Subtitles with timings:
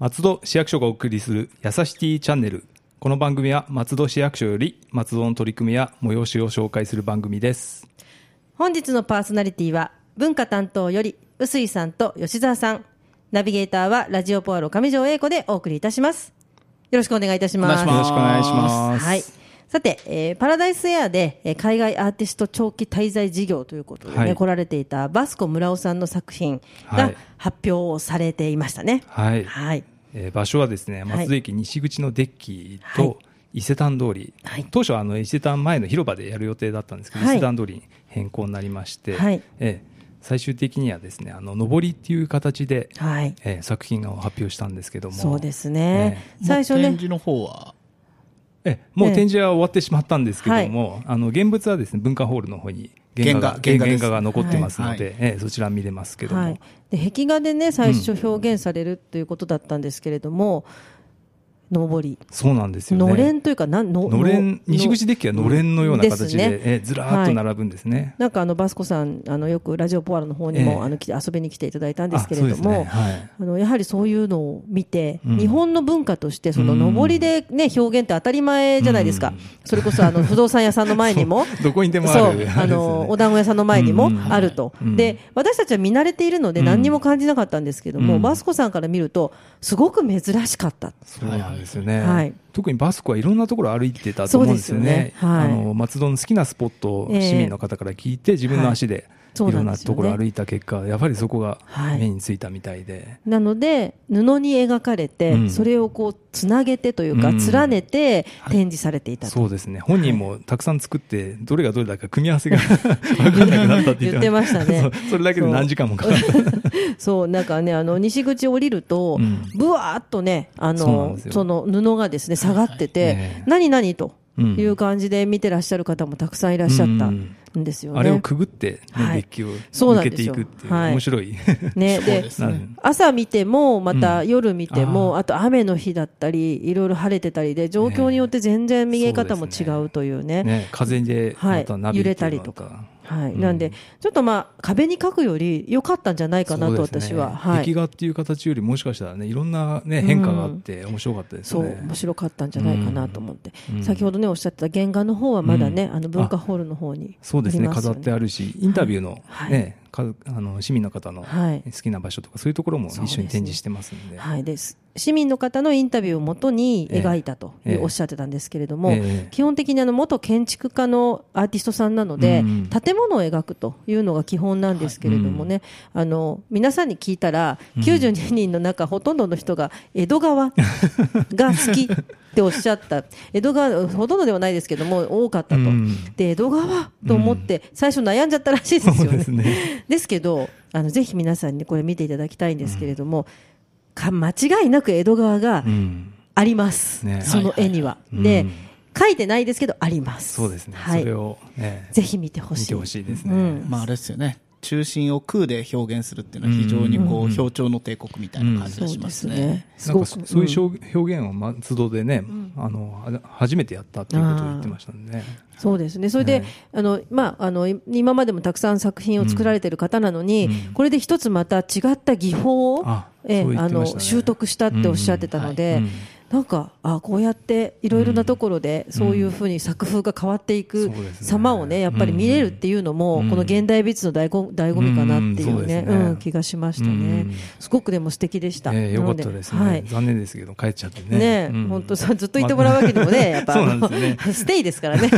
[0.00, 2.64] 松戸市役所がお送りするやさしティチャンネル。
[2.98, 7.86] この番組は松戸市役所より松戸の取り組みや催しを紹介する番組です。
[8.56, 12.84] 本日のパーソナリティは文化担当より臼井さんと吉澤さん。
[13.30, 16.32] ナビゲーターはラジオポアロ上条英子でお送りいたします。
[16.90, 17.86] よろしくお願いいたします。
[17.86, 19.04] よろしくお願いします。
[19.04, 24.34] はいさて、えーパラダイスエアで、えー海外アーティスト長期滞在事業ということでね、はい。
[24.34, 26.60] 来られていたバスコ村尾さんの作品
[26.90, 27.16] がはい。
[27.36, 29.04] 発表されていましたね。
[29.06, 29.84] はい、はい。
[30.14, 33.06] えー場所はですね松戸駅西口のデッキはい。
[33.06, 33.18] と
[33.52, 34.66] 伊勢丹通り、はい。
[34.70, 37.36] 当初はあの伊勢丹前の広場でやる予定だったんですけど、はい。
[37.36, 39.42] 伊勢丹通りに変更になりまして、はい。
[39.58, 43.34] えー最終的にはですねあの上りっていう形で、はい。
[43.44, 45.16] えー作品を発表したんですけども。
[45.16, 46.18] そうですね。
[46.40, 46.82] え最初ね。
[46.82, 47.74] 展示の方は
[48.68, 55.14] えもう展示は終わってしまったんですけども、あの現物はですね文化ホールの方に原画が原画が残ってますので、はい。
[55.18, 56.60] ええそちら見れますけども、はい。
[56.90, 60.64] で、壁画でね、最初表現されるということだったんですけれども、
[61.70, 62.18] 上り。
[62.30, 63.06] そうなんですよね。
[63.06, 66.60] のれんというか、なんののれんの西口デッキはのれんのような形で,、ですね。
[66.64, 70.78] えずらーっと並ぶんですね、なんかあのバスコさん、あのよくラジオポアロの方にも、ええ。
[70.78, 72.84] あの来て遊びに来ていただいたんですけれども、ですね。
[72.84, 73.30] はい。
[73.40, 75.38] あのやはりそういうのを見て、うん。
[75.38, 79.38] 日本の文化として、そのうん上りで、ね、表現って当たり前じゃないですか、うん。
[79.64, 84.32] それこそあの不動産屋さんの前にも、 どこにでもあそうる あのお団子屋さんの前にもうん。
[84.32, 84.96] あると、うん。
[84.96, 86.66] で私たちは見慣れているので、うん。
[86.66, 88.22] 何にも感じなかったんですけども、うん。
[88.22, 90.92] バスコさんから見ると、すごく珍しかった。
[91.04, 92.32] そうなんですよね、はい。
[92.52, 94.84] 特にバスコはいろんなところ歩いてたと思うんですよね。
[94.84, 95.12] ね。
[95.16, 95.46] はい。
[95.46, 101.98] あの松戸の好きなスポットをええ市民の方から聞いて、自分の足でいそうろなんなところ歩いた結果、やっぱりそこがはい。
[102.00, 105.50] 目についたみたいで、なので、布に描かれて、うん。
[105.50, 107.38] それをこうつなげてというか、うん。
[107.38, 109.32] 連ねて展示されていたと。
[109.32, 109.80] そうですね。
[109.80, 114.90] 本人もたくさん作って、どれがどれだか組み合わせが 分かんなくなったって言ってましたね。
[115.10, 116.62] それだけで何時間もかかった。
[116.98, 123.42] そう、 なんかね、あの、西口降りるとうん、ぶわーっとね、あのその布がですね、下がってて、ねえ。
[123.46, 124.54] 何々とうん。
[124.54, 127.06] いう感じで見てらっしゃる方もたくさんいらっしゃった。
[127.06, 128.00] んですよね。
[128.00, 129.22] あれをくぐって、ねはい。
[129.22, 130.92] デッキをそうな抜けていくっていう、はい。
[130.92, 131.36] 面白い。
[131.74, 131.96] ね、
[132.30, 140.44] そうで朝見ても、また夜見ても、うんあと雨の日だったり、いろいろ晴れてたりで、状況によって全然見え方も違うというね。
[140.44, 142.64] ね、風でまたナビ揺れたりとか。
[142.64, 143.32] がはい。
[143.32, 143.40] うん。
[143.40, 147.18] なんで、ちょっとまあ、壁に書くより良かったんじゃないかなと、そうですね。
[147.18, 147.34] 私は。
[147.34, 147.64] はい。
[147.64, 151.80] 壁画っていう形よりもしかしたらねいろんな、ね、変化があって面白かったですそう、ね。
[151.82, 153.52] 面白かったんじゃないかなと思って。
[153.72, 153.82] うん。
[153.82, 159.74] 先ほどね、おっしゃってた原画の方はまだね、あの文化ホールの方に、そうですねありますよ飾ってあるしインタビューの、はい。
[160.26, 161.62] あの市民の方のはい。
[161.64, 164.18] 好きな場所とかそういうところも一緒に展示してますんで。
[164.18, 169.28] はい、です市民の方のインタビューをもとに描いたとおっしゃってたんですけれども、ええ。
[169.30, 175.62] 基本的にあの元建築家のアーティストさんなので、うん建物を描くというのが基本なんですけれどもね、
[175.94, 180.52] あの皆さんに聞いたら、92人の中、ほとんどの人が江戸川
[181.34, 181.88] が好きっ
[182.34, 185.94] ておっしゃった、 江戸川、ほとんどではないですけども、多かったと、うん。
[186.16, 188.98] で江戸川と思って、最初悩んじゃったらしいですよね。
[188.98, 189.84] そうですね。
[189.88, 193.26] ですけど、あのぜひ皆さんにこれ見ていただきたいんですけれども、
[193.98, 196.12] か間違いなく江戸川がうん。
[196.34, 197.22] あります、ね。
[197.22, 197.90] その絵には。
[197.90, 198.52] はいはいで、うん。
[198.96, 200.34] 書いてないですけど、あります。
[200.34, 201.00] そうですね、はい。
[201.00, 202.62] それを、ね、ぜひ見てほしい。
[202.62, 203.34] 見てほしいですね。
[203.34, 203.66] うん。
[203.68, 209.66] まああれですよね中心を空で表現するっていうのは非常にこう表調の帝国みたいな感じがしますね。
[209.76, 212.24] そそういううん表表現を松戸でね、
[212.56, 215.24] あのは初めてやったっていうことを言ってましたね。
[215.56, 216.08] そうですね。
[216.08, 216.46] それで、ね。
[216.72, 220.72] あの、まあ、あの、い今までもたくさん作品を作られている方なのに、うん。
[220.72, 225.82] これで一つまた違った技法を、あえそう言あの、習得したっておっしゃってたので、うん。
[225.84, 225.92] はい
[226.30, 230.90] なんか、あこうやっていろいろなところで、そういうふうに作風が変わっていく
[231.22, 233.30] 様をね、やっぱり見れるっていうのも、うん。
[233.30, 235.54] この現代美術の醍醐醍醐味かなっていうね、うん。
[235.54, 235.94] そうですね。
[235.94, 236.92] うん、気がしましたね。
[236.92, 236.96] う
[237.28, 237.34] ん。
[237.58, 238.74] すごくでも素敵でした。
[238.74, 239.84] ええよかったですね、はい。
[239.86, 241.18] 残念ですけど帰っちゃってね。
[241.18, 241.68] ねうん。
[241.68, 243.54] 本当さ、ずっといてもらうわけにもね、やっぱ、
[244.32, 245.10] ステイですからね。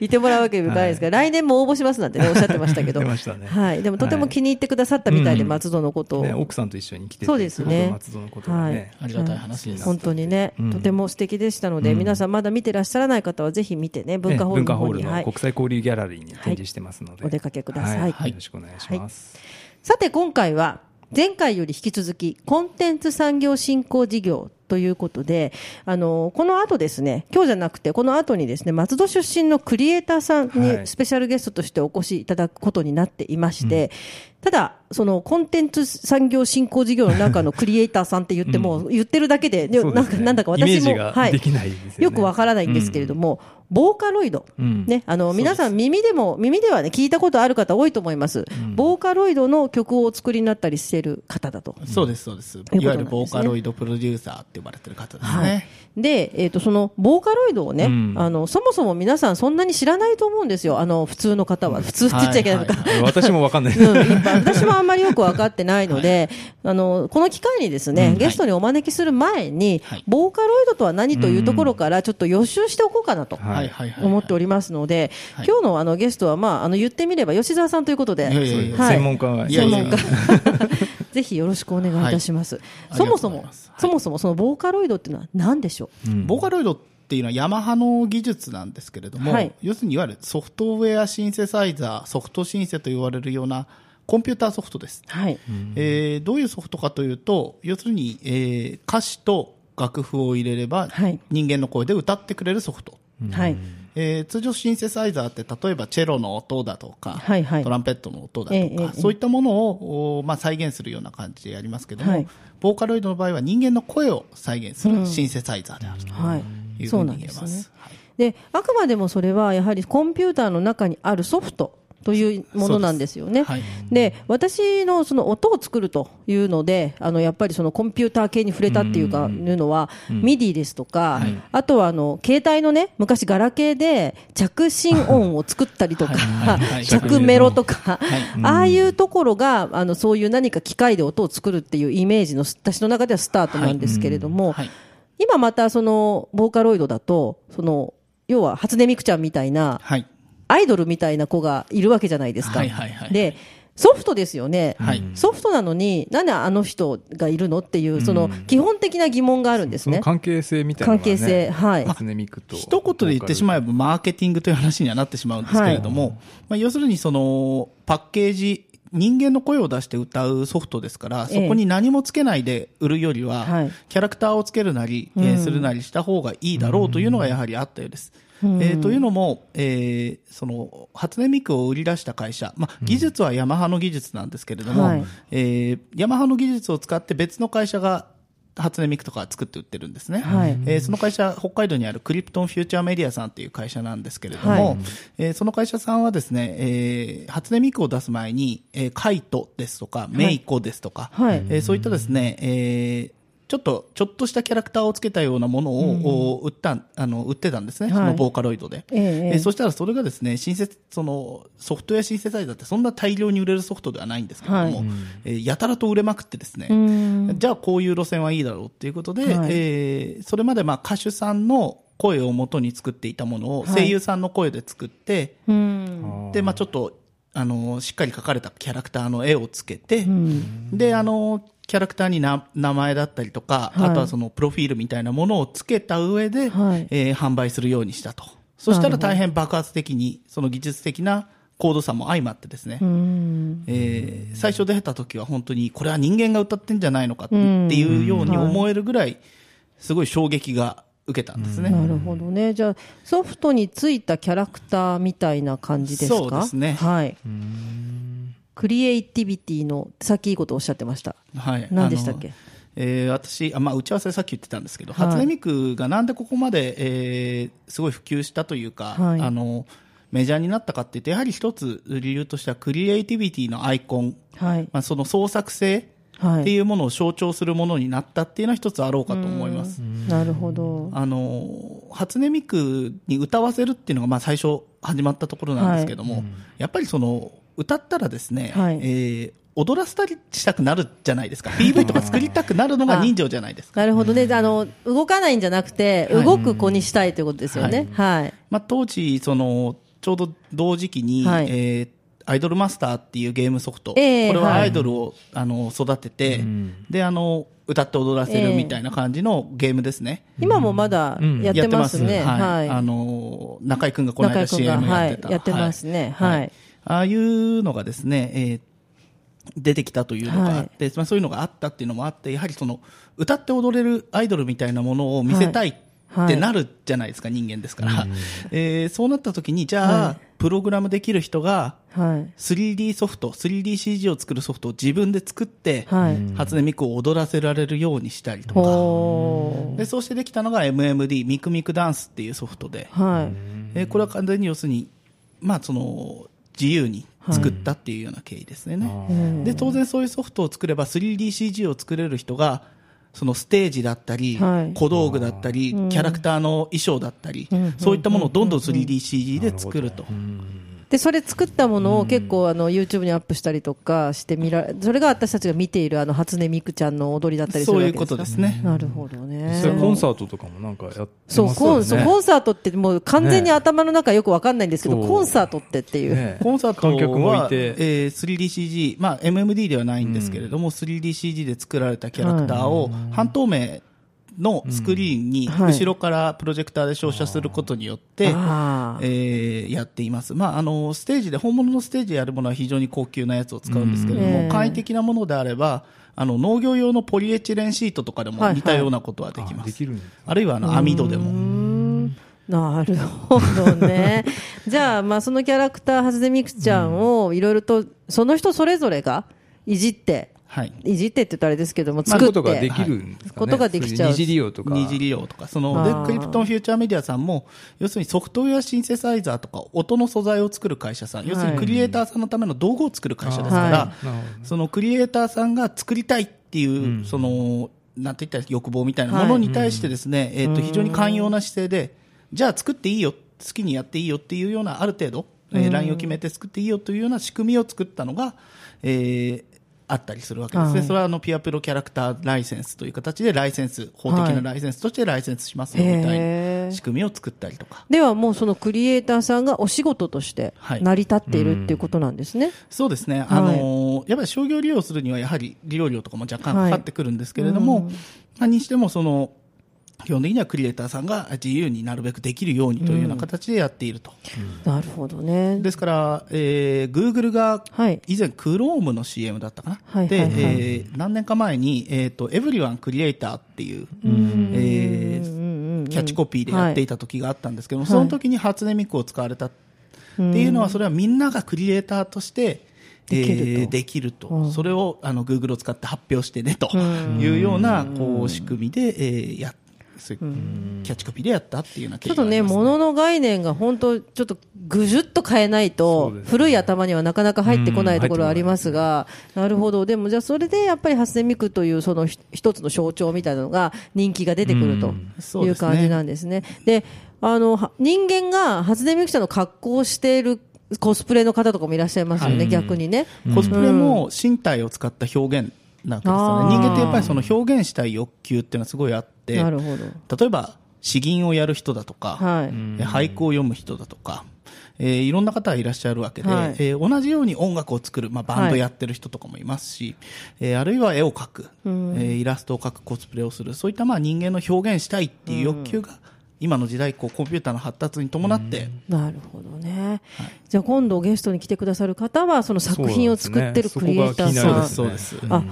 [0.00, 3.00] いてもらうわけにもいかないですから、来年も応募しますなんてね、おっしゃってましたけど。
[3.04, 3.82] はい。
[3.82, 5.48] でもとても気に入ってくださったみたいで、うん。
[5.48, 6.22] 松戸のことを。
[6.22, 7.88] ね、奥さんと一緒に来ててそうですね。
[7.90, 9.84] 松戸のことがね、ありがたい話です。
[9.84, 10.70] 本当にね、うん。
[10.70, 11.98] とても素敵でしたので、うん。
[11.98, 18.10] 皆さんまだ見てらっしゃらない方はぜひ見てね、文化ホールの国際交流ギャラリーに展示してますので、お出かけください。
[18.10, 19.38] よろしくお願いします。
[19.82, 20.80] さて今回は
[21.14, 25.52] 前回より引き続きコンテンツ産業振興事業ということで、
[25.84, 30.78] あの、この後ですね、今日じゃなくて、この後にですね、松戸出身のクリエイターさんはい。
[30.80, 33.90] にスペシャルゲストとしてお越しいただくことになっていまして、
[34.40, 43.40] ただ、そのコンテンツ産業振興事業の中のクリエイターさんって言っても、言ってるだけで、なんか、なんだか私も、イメージができないよくわからないんですけれども、
[43.74, 44.46] ボーカロイド。
[44.56, 48.44] うんね、あの、皆さん耳でも、耳ではね、聞いたことある方多いと思います。
[48.76, 51.74] ボーカロイドの曲をお作りになったりしてる方だと。
[51.84, 52.52] そうです、そうです。
[52.52, 55.68] というですねいわゆるボーカロイドプロデューサーって呼ばれてる方ですはいね。。
[55.96, 60.78] で、えっ、と、その、ボーカロイドをね、うんあの、そもそも皆さんそんなに知らないと思うんですよ。
[60.78, 61.82] あの、普通の方は。
[61.82, 62.74] 普通って言っちゃいけないのか。
[62.74, 63.76] はい私もわかんない。
[64.24, 66.28] 私もあんまりよく分かってないので、
[66.64, 73.36] あの、この機会にですね、ゲストにお招きする前に、はいボーカロイドとは何というところからちょっと予習しておこうかなと。
[73.36, 73.63] はいはいはいはい。
[74.02, 75.46] 思っておりますので、はい。
[75.46, 78.30] 今日のあのゲストは、まあ、あの言ってみれば吉澤さんということで、
[78.76, 79.48] 専門家が。
[79.48, 79.96] 専門家。
[81.12, 82.56] ぜひよろしくお願いいたします。
[82.56, 82.96] はい。
[82.96, 83.44] そもそも
[83.78, 86.26] そもそもそのボーカロイドっていうのは何でしょう、うん。
[86.26, 89.52] ボーカロイドっていうのはヤマハの技術なんですけれども、はい。
[89.62, 93.66] 要するにいわゆるソフトウェアシンセサイザー、ソフトシンセと言われるような
[94.06, 95.02] コンピューターソフトです。
[95.06, 95.38] はい。
[95.76, 101.18] えーどういうソフトかというと、要するに、えー歌詞と楽譜を入れれば、はい。
[101.30, 102.98] 人間の声で歌ってくれるソフト。
[103.30, 103.56] はい。
[103.96, 112.26] えー通常シンセサイザーって例えばチェロの音だとか、はいはいトランペットの音だとか、ええええそういったものを、おまあ、再現するような感じでやりますけども、はい
[112.60, 116.82] ボーカロイドの場合は人間の声を再現するシンセサイザーであるとはい。
[116.82, 117.36] いうふそううに言えます。
[117.36, 117.72] なんですね。
[117.78, 123.42] はいで、あくまでもそれはやはりコンピューターの中にあるソフトというものなんですよね。
[123.42, 123.62] はい。
[123.90, 136.58] で私のその音を作るというので、あのやっぱりそのコンピューター系に触れたっていうか、いうのは、 MIDI ですとか、あとはあの携帯のね、昔、ガラケーで着信音を作ったりとかはい。
[136.58, 136.70] はい。
[136.70, 136.84] は、い。
[136.86, 138.44] 着メロとか、い。
[138.44, 144.70] ああいうところが、あのそういう何か機械で音を作るっていうイメージの、私の中ではスタートなんですけれども、はい。
[145.18, 147.94] 今またそのボーカロイドだと、その
[148.28, 150.06] 要は初音ミクちゃんみたいな、はい
[150.48, 152.60] アイドルみたいな子がいるわけじゃないですか。
[152.60, 153.36] はいはいはいで、
[153.76, 159.94] ソフトですよね、はいソフトなのに、なんであの人がいるのっていう、その基本的な疑問があるんですね。
[159.94, 160.98] その関係性みたいなね。
[160.98, 161.84] 関係性はい。
[161.84, 178.12] 一言で言ってしまえばマーケティングという話にはなってしまうんですけれども、まあ、要するにそのパッケージ、人間の声を出して歌うソフトですから、そこに何もつけないで売るよりは、はいキャラクターをつけるなり、えーするなりした方がいいだろうというのがやはりあったようです。
[178.42, 185.04] えーというのも、えーその初音ミクを売り出した会社、まあ、技術はヤマハの技術なんですけれども、はい。
[185.30, 188.06] えーヤマハの技術を使って別の会社が
[188.56, 190.20] 初音ミクとか作って売ってるんですね。
[190.20, 190.58] はい。
[190.66, 194.76] えーその会社、北海道にあるクリプトンフューチャーメディアさんという会社なんですけれども、はい。
[195.18, 201.44] えーその会社さんはですね、えー初音ミクを出す前に、えー KAITO ですとか、 MEIKO ですとか、はい。
[201.48, 207.98] えーそういったですね、えーちょっと、ちょっとしたキャラクターをつけたようなものを、お売った、あの、売ってたんですね、はい。
[207.98, 208.84] そのボーカロイドで。
[208.90, 209.38] ええええ。
[209.38, 214.86] そしたらそれがですね、新設、その、ソフトウェアシンセサイザーってそんな大量に売れるソフトではないんですけれども、はい。
[215.26, 217.38] えーやたらと売れまくってですね、うん。
[217.38, 219.48] じゃあこういう路線はいいだろうっていうことで、はい。
[219.50, 223.74] えーそれまでまあ歌手さんの声を元に作っていたものをはい。
[223.74, 226.30] 声優さんの声で作って、うん。
[226.32, 226.98] で、まあちょっと、
[227.34, 230.76] あの、しっかり描かれたキャラクターの絵をつけて、うん。
[230.76, 233.90] で、あの、キャラクターにな名前だったりとか、はい。
[233.90, 236.86] あとはそのプロフィールみたいなものをつけた上で、はい。
[236.90, 238.24] えー販売するようにしたと。
[238.58, 241.28] そしたら大変爆発的に、その技術的な
[241.58, 243.64] 高度差も相まってですね、うん。
[243.66, 249.18] えー最初出た時は本当にこれは人間が歌ってんじゃないのかっていうように思えるぐらい
[249.78, 251.70] すごい衝撃が受けたんですね。
[251.70, 252.54] なるほどね。
[252.54, 256.18] じゃあ、ソフトについたキャラクターみたいな感じですか？
[256.18, 256.72] そうですね。
[256.72, 257.16] はい。
[258.54, 261.16] クリエイティビティの、さっきいいことおっしゃってました。
[261.36, 261.68] はい。
[261.70, 262.32] 何でしたっけ？
[262.76, 269.66] えー私、あまあ、打ち合わせでさっき言ってたんですけど、はい初音ミクがなんでここまで、えーすごい普及したというか、はいあの、
[270.10, 274.68] メジャーになったかっていうと、やはり一つ理由としては、クリエイティビティのアイコン、はい。
[274.72, 276.44] まあ、その創作性ってはい。
[276.44, 279.80] いうものを象徴するものになったっていうのは一つあろうかと思います。
[280.08, 280.90] なるほど。
[280.94, 286.22] あの、初音ミクに歌わせるっていうのが、まあ最初始まったところなんですけども、
[286.56, 291.50] やっぱりその、歌ったらですね、はいえー踊らせたりしたくなるじゃないですか。
[291.50, 293.82] PV とか作りたくなるのが 人情じゃないですか。
[293.82, 294.26] なるほどね。
[294.32, 297.86] あの、動かないんじゃなくて、はい動く子にしたいということですよね。
[297.92, 298.34] はい。
[298.50, 301.88] まあ当時、その、ちょうど同時期に、はいえー
[302.26, 306.42] アイドルマスターっていうゲームソフト、ええこれははいアイドルを、あの育てて、
[306.88, 310.24] で、あの、歌って踊らせるみたいな感じのゲームですね。
[310.40, 312.22] 今もまだやってますね。
[312.22, 312.40] はい。
[312.40, 312.68] はい。
[312.70, 315.28] あの、中井くんがこの間 CM が、やってた。
[315.28, 315.32] はい。
[315.32, 316.14] やってますね。
[316.16, 316.52] はい。
[316.84, 318.60] ああいうのがですね、えー
[319.56, 322.80] 出てきたというのがあって、まあ、そういうのがあったっていうのもあって、やはりその、
[323.18, 328.06] 歌って踊れるアイドルみたいなものを見せたいはいってなるじゃないですか、人間ですから。
[328.52, 332.32] えーそうなった時に、じゃあ、はいプログラムできる人が、はい。
[332.36, 336.34] 3D ソフト、3DCG を作るソフトを自分で作って、はい。
[336.34, 343.02] 初音ミクを踊らせられるようにしたりとか、ほでそうしてできたのが MMD、ミクミクダンスっていうソフトで、ー。
[343.02, 343.32] はい。
[343.74, 344.88] えーこれは完全に要するに、
[345.40, 346.26] まあ、その
[346.60, 348.76] 自由に作ったっていうような経緯ですね。
[348.76, 349.44] うん。
[349.44, 352.62] で当然そういうソフトを作れば 3DCG を作れる人が
[353.12, 354.74] そのステージだったり、はい。
[354.74, 360.04] 小道具だったり、キャラクターの衣装だったり、そういったものをどんどん 3DCG で作ると。
[360.90, 368.60] でそれ作ったものを結構あの YouTube にアップしたりとかしてみらそれが私たちが見ているあの初音ミクちゃんの踊りだったりするそういうこわけですかとですね。
[368.64, 369.60] なるほどね。
[369.60, 371.56] それコンサートとかもなんかやってますそうよね。
[371.58, 375.08] コンそうコンサートってもう完全に頭の中よくわかんないんですけど、そう。
[375.08, 376.38] コンサートってっていう、ね。
[376.42, 377.74] コンサート観客もはいて。
[377.78, 383.80] えー 3DCG、まあ、MMD ではないんですけれども、3DCG で作られたキャラクターを半透明
[384.38, 385.72] のスクリーンにはい。
[385.72, 395.84] 後ろからプロジェクターで照射することによって、えーやっています、まあ、あのステージで本物のステージでやるものは非常に高級なやつを使うんですけれども、簡易的なものであれば
[396.16, 399.84] あの農業用のポリエチレンシートとかでも似たようなことはできます、
[400.26, 401.74] あるいはあの網戸でも。
[402.48, 404.24] なるほどね。
[404.68, 409.24] じゃあ、まあ、そのキャラクター、はずでみくちゃんをいろいろと、その人それぞれが
[409.66, 410.72] いじって、はい。
[410.84, 413.32] いじってって言ったらあれですけども、まあ作って、ことができるんですかね。
[413.34, 414.10] ことができちゃう。
[414.10, 414.72] 二次利用とか。
[414.72, 416.06] 二次利用とか、そあの、ー。
[416.06, 417.44] で、クリプトンフューチャーメディアさんも、
[417.80, 423.92] 要するにソフトウェアシンセサイザーとか、音の素材を作る会社さん、要するにクリエイターさんのための道具を作る会社ですから、は
[424.42, 424.46] い。
[424.46, 431.96] そのクリエイターさんが作りたいっていう、その、なんて言ったら欲望みたいなものに対してですね、えっと、非常に寛容な姿勢で、
[432.32, 433.18] じゃあ作っていいよ、好
[433.52, 438.34] きにやっていいよっていうような、ある程度、えーラインを決めて作っていいよというような仕組みを作ったのが、
[438.82, 439.53] えー
[439.86, 440.78] あったりするわけですね。
[440.78, 447.84] はいそれはあの、ピアプロキャラクターライセンスという形でライセンス、法的なライセンスとしてライセンスしますよみたいな仕組みを作ったりとか。
[447.90, 452.50] ではもうそのクリエイターさんがお仕事としてはい成り立っているっていうことなんですね。
[452.70, 457.90] そうですね、あのーやっぱり商業利用するには、やはり利用料とかも若干かかってくるんですけれども、
[458.38, 459.30] まあ、にしてもその、
[460.04, 464.12] 基本的にはクリエイターさんが自由になるべくできるようにというような形でやっていると。
[464.64, 465.60] なるほどね。
[465.60, 468.02] ですから、えー、Google がはい。
[468.06, 470.54] 以前、Chrome の CM だったかな、で、はいはいはい。
[470.60, 477.92] えー何年か前に、えーと、Everyone Creator っていう、えーうんうんうんキャッチコピーでやっていた時があったんですけども、はい。
[477.92, 479.50] その時に初音ミクを使われたっ
[480.16, 482.66] ていうのは、それはみんながクリエイターとして、
[483.06, 483.42] できると。
[483.42, 484.52] えーできると、うん。
[484.52, 489.54] それをあの Google を使って発表してねというようなこう仕組みで、えーや
[489.96, 494.36] そういうキャッチコピーでやったっていうような経ちょっとね、緯があります物の概念が本当、ちょっと
[494.66, 496.22] ぐじゅっと変えないと、ね。
[496.26, 504.94] 古い頭にはなかなか入ってこないところはありますが、なるほど、でもじゃあ、それでやっぱり初音ミクというそのひ一つの象徴みたいなのが人気が出てくると
[505.44, 506.42] いう感じなんですね。
[506.64, 506.84] で
[507.20, 510.40] あのは人間が初音ミクちゃんの格好をしている
[510.80, 512.48] コスプレの方とかもいらっしゃいますよね、はい。
[512.48, 513.06] 逆にね。
[513.34, 515.52] コスプレも身体を使った表現
[515.84, 520.16] なわけですよね、人間ってやっぱりその表現したい欲求っていうのはすごいあって、なるほど。
[520.16, 522.46] 例えば詩吟をやる人だとか、はい。
[522.46, 522.50] え
[522.84, 524.24] 俳句を読む人だとか、
[524.78, 526.56] えーいろんな方がいらっしゃるわけで、はい。
[526.58, 529.94] えー同じように音楽を作る、まあ、バンドやってる人とかもいますし、
[530.40, 535.90] えーあるいは絵を描く、えーイラストを描くコスプレをするそういったまあ人間の表現したいっていう欲求が、
[536.40, 540.02] 今の時代こうコンピューターの発達に伴って、なるほどね。
[540.48, 544.68] じゃあ今度ゲストに来てくださる方は、その作品を作ってるクリエイターさん。
[544.68, 545.20] そうなんですね。
[545.20, 545.44] そうですあ、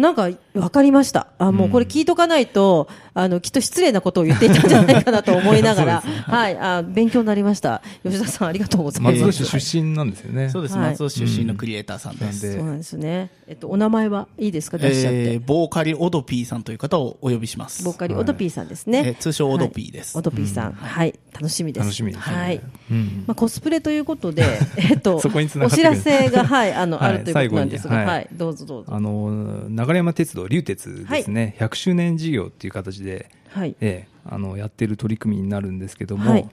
[0.00, 1.28] なんか分かりました。
[1.38, 7.82] あ、もうこれ聞いとかないと、あの、きっと失礼なことを言っていたんじゃないかなと思いながら、 はい、あ、勉強になりました。
[8.04, 9.20] 吉田さんありがとうございます。
[9.20, 10.50] 松戸市出身なんですよね。
[10.50, 12.46] そうです、はい松尾出身のクリエイターさんです。
[12.46, 13.30] うんそうなんですね。
[13.48, 14.78] えっと、お名前はいいですか？
[14.78, 15.32] 出しちゃって。
[15.32, 17.84] えーボーカリオドピーさんという方をお呼びします。
[17.84, 19.02] ボーカリオドピーさんですね。
[19.06, 20.72] えー通称オドピーですはいオドピーさん。
[20.72, 21.14] はい。
[21.32, 21.84] 楽しみです。
[21.84, 22.60] 楽しみですねはい。
[22.90, 24.44] うんまあ、コスプレということで、
[24.76, 25.16] えっと、
[25.64, 28.94] お知らせが、はい、あの、 はいあるということなんですが、はい、どうぞどうぞ。
[28.94, 33.76] あの流山鉄道、流鉄ですね、100周年事業っていう形で、はい。
[33.80, 36.48] ええ、あのやってる取り組みになるんですけども、はい。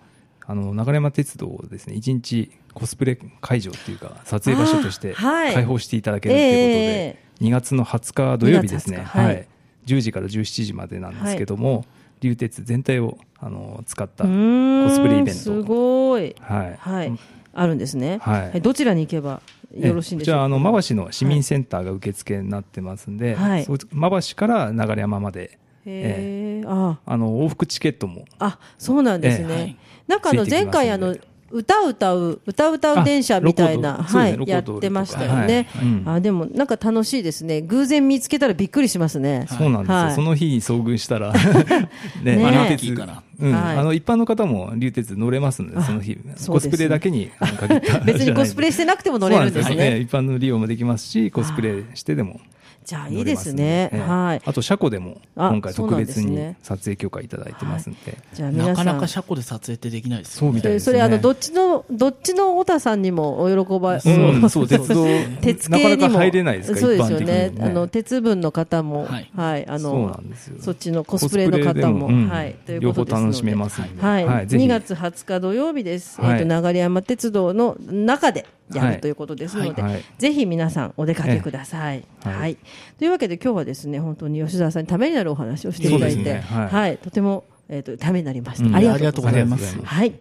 [0.45, 9.35] あの流山鉄道をですね1日コスプレ会場っていうか撮影場所として開放していただけるということで、え2月の20日土曜日ですね、2月20日はい。
[9.35, 9.47] はい、
[9.85, 11.85] 10時から17時までなんですけども、
[12.21, 16.35] 流鉄全体をあの使ったうコスプレイベントすごい。
[16.39, 16.75] はい。
[16.77, 17.19] はい。
[17.53, 18.19] あるんですね。
[18.21, 18.61] はい。
[18.61, 19.41] どちらに行けば
[19.75, 20.39] よろしいんでしょうか？
[20.39, 23.65] ええじゃああの馬橋の市民センターが受付になってますんで、はい。
[23.65, 27.17] そう馬橋から流山まで、へえ、ああ。
[27.17, 29.47] の往復チケットもあ、そうなんですええ。
[29.47, 29.53] ね。
[29.53, 29.77] はい。
[30.07, 31.15] なんかあの前回あの
[31.53, 35.67] 歌歌う歌歌う電車みたいなはいやってましたよね。
[35.69, 35.85] はい。
[35.85, 36.09] うん。
[36.09, 37.61] あでもなんか楽しいですね。
[37.61, 39.45] 偶然見つけたらびっくりしますね。
[39.47, 40.15] そうなんですよ、はい。
[40.15, 41.31] その日に遭遇したら、
[42.23, 42.75] ね、ね。
[42.77, 43.21] 鉄かな。
[43.39, 43.53] うん。
[43.53, 43.77] はい。
[43.77, 46.17] あの一般の方も流鉄乗れますので、その日、
[46.47, 47.29] コスプレだけに
[47.59, 49.99] 限った 別にコスプレしてなくても乗れるんですね。
[49.99, 52.39] 一般の利用もできますし、コスプレしてでも
[52.83, 53.89] じゃあいいですね。
[53.91, 53.99] ええ。
[53.99, 54.41] はい。
[54.43, 56.57] あと車庫でもあ今回特別にそうなんですね。
[56.61, 58.75] 撮影許可いただいてますんで、じゃあ皆さん。
[58.75, 60.47] なかなか車庫で撮影ってできないですよね。
[60.47, 60.85] そうみたいですね。
[60.85, 64.45] それあのどっちのどっちの太田さんにもお喜ば、う。
[64.45, 65.05] ん、そう、鉄道、
[65.41, 66.17] 鉄系にも。
[66.17, 67.51] 入れないですか、そうですよね。
[67.59, 69.29] あの鉄分の方もはい。
[69.35, 69.67] はい。
[69.67, 70.19] あの。
[70.59, 72.29] そっちのコスプレの方もうん。
[72.29, 72.55] はい。
[72.65, 73.21] という両ことですので。
[73.21, 74.65] 方楽しめますはい、ぜひ。
[74.65, 76.41] 2月20日土曜日です、はい。
[76.41, 78.95] えー、と流山鉄道の中でやはい。
[78.95, 80.03] るということですので、はい。
[80.17, 81.97] ぜひ皆さんお出かけください。
[81.97, 82.29] ええ。
[82.29, 82.57] はい、
[82.97, 90.13] というわけで今日はですね本当に吉澤さんにためになるお話をしていただいて、ねははいいとても、えー、とためになりました、うんありがとうございますはい。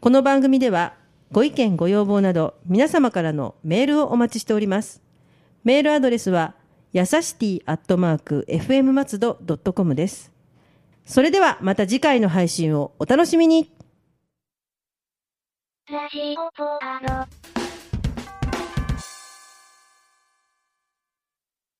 [0.00, 0.94] この番組では
[1.32, 5.02] ご意見ご要望など皆様からのメールをお待ちしております。
[5.64, 6.54] メールアドレスは
[6.92, 10.32] やさしティアットマーク FM 松戸ドットコムです。
[11.04, 13.72] それではまた次回の配信をお楽しみに。
[15.90, 17.55] ラジオポアロ。